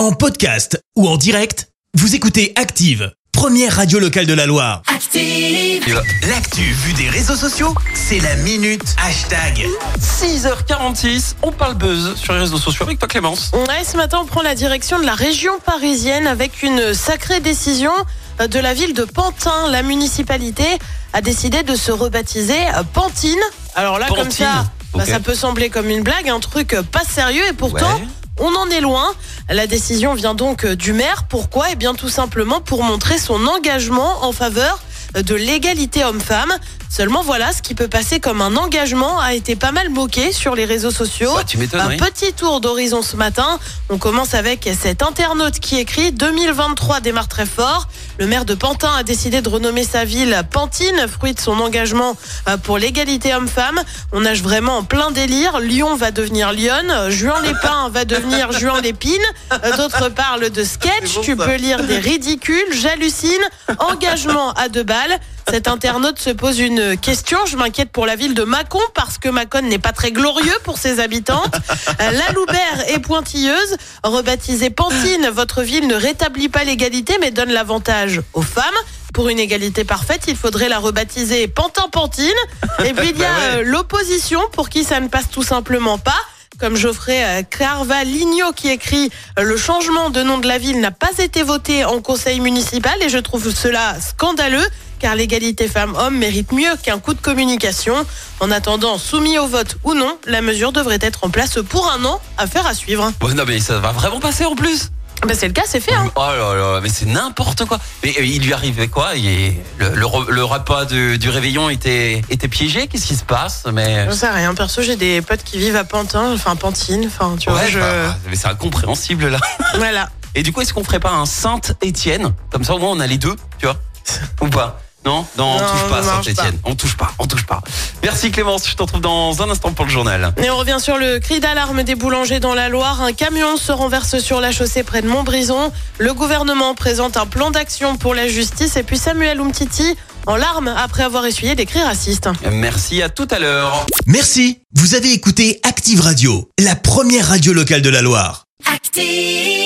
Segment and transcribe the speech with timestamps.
[0.00, 4.80] En podcast ou en direct, vous écoutez Active, première radio locale de la Loire.
[4.86, 6.02] Active.
[6.26, 9.66] L'actu vue des réseaux sociaux, c'est la minute hashtag.
[9.98, 13.50] 6h46, on parle buzz sur les réseaux sociaux avec toi Clémence.
[13.52, 17.92] Ouais, ce matin, on prend la direction de la région parisienne avec une sacrée décision
[18.38, 19.68] de la ville de Pantin.
[19.68, 20.64] La municipalité
[21.12, 22.56] a décidé de se rebaptiser
[22.94, 23.38] Pantine.
[23.74, 24.64] Alors là, comme ça,
[24.94, 27.96] bah, ça peut sembler comme une blague, un truc pas sérieux et pourtant.
[27.96, 28.06] Ouais.
[28.40, 29.12] On en est loin.
[29.50, 31.24] La décision vient donc euh, du maire.
[31.28, 31.66] Pourquoi?
[31.72, 34.78] Eh bien tout simplement pour montrer son engagement en faveur
[35.16, 36.52] euh, de l'égalité homme-femme.
[36.88, 40.54] Seulement voilà, ce qui peut passer comme un engagement a été pas mal moqué sur
[40.54, 41.32] les réseaux sociaux.
[41.34, 41.96] Bah, tu m'étonnes, Un oui.
[41.96, 43.58] petit tour d'horizon ce matin.
[43.88, 47.88] On commence avec cet internaute qui écrit 2023 démarre très fort.
[48.20, 52.18] Le maire de Pantin a décidé de renommer sa ville Pantine, fruit de son engagement
[52.50, 53.80] euh, pour l'égalité homme-femme.
[54.12, 55.58] On nage vraiment en plein délire.
[55.58, 57.08] Lyon va devenir Lyon.
[57.08, 59.22] Juin Lépin va devenir Juin Lépine.
[59.64, 61.14] Euh, D'autres parlent de sketch.
[61.14, 61.46] Bon, tu ça.
[61.46, 62.60] peux lire des ridicules.
[62.72, 63.40] J'hallucine.
[63.78, 65.18] Engagement à deux balles.
[65.50, 67.38] Cet internaute se pose une question.
[67.46, 70.78] Je m'inquiète pour la ville de Mâcon parce que Mâcon n'est pas très glorieux pour
[70.78, 71.54] ses habitantes.
[72.00, 73.76] Euh, La Loubert est pointilleuse.
[74.04, 78.64] Rebaptisée Pantine, votre ville ne rétablit pas l'égalité mais donne l'avantage aux femmes.
[79.12, 82.30] Pour une égalité parfaite, il faudrait la rebaptiser Pantin-Pantine.
[82.84, 83.56] Et puis il y a Bah ouais.
[83.58, 86.14] euh, l'opposition pour qui ça ne passe tout simplement pas.
[86.60, 90.90] Comme Geoffrey euh, Carvalho qui écrit euh, Le changement de nom de la ville n'a
[90.90, 94.66] pas été voté en conseil municipal et je trouve cela scandaleux
[94.98, 97.94] car l'égalité femmes-hommes mérite mieux qu'un coup de communication.
[98.40, 102.04] En attendant, soumis au vote ou non, la mesure devrait être en place pour un
[102.04, 103.10] an, affaire à suivre.
[103.20, 104.90] Bon, non mais ça va vraiment passer en plus.
[105.26, 105.92] Bah, c'est le cas, c'est fait.
[105.94, 106.10] Hein.
[106.16, 107.78] Oh là là, mais c'est n'importe quoi.
[108.02, 109.10] Mais euh, il lui arrivait quoi?
[109.16, 112.86] Il est- le, le re- le repas de- du réveillon était, était piégé?
[112.86, 113.64] Qu'est-ce qui se passe?
[113.72, 114.54] Mais J'en sais rien.
[114.54, 117.60] Perso, j'ai des potes qui vivent à Pantin, enfin Pantine, enfin tu vois.
[117.60, 117.78] Ouais, Je...
[117.78, 119.38] bah, mais c'est incompréhensible là.
[119.74, 120.08] Voilà.
[120.34, 123.06] Et du coup, est-ce qu'on ferait pas un Saint-Étienne Comme ça, au moins, on a
[123.06, 123.76] les deux, tu vois
[124.40, 124.80] Ou pas?
[125.04, 126.58] Non, non, on Non, touche pas Saint-Étienne.
[126.64, 127.62] On touche pas, on touche pas.
[128.02, 130.34] Merci Clémence, je t'en trouve dans un instant pour le journal.
[130.42, 133.00] Et on revient sur le cri d'alarme des boulangers dans la Loire.
[133.00, 135.72] Un camion se renverse sur la chaussée près de Montbrison.
[135.98, 138.76] Le gouvernement présente un plan d'action pour la justice.
[138.76, 139.96] Et puis Samuel Umtiti
[140.26, 142.28] en larmes après avoir essuyé des cris racistes.
[142.50, 143.86] Merci, à tout à l'heure.
[144.06, 148.44] Merci, vous avez écouté Active Radio, la première radio locale de la Loire.
[148.70, 149.59] Active.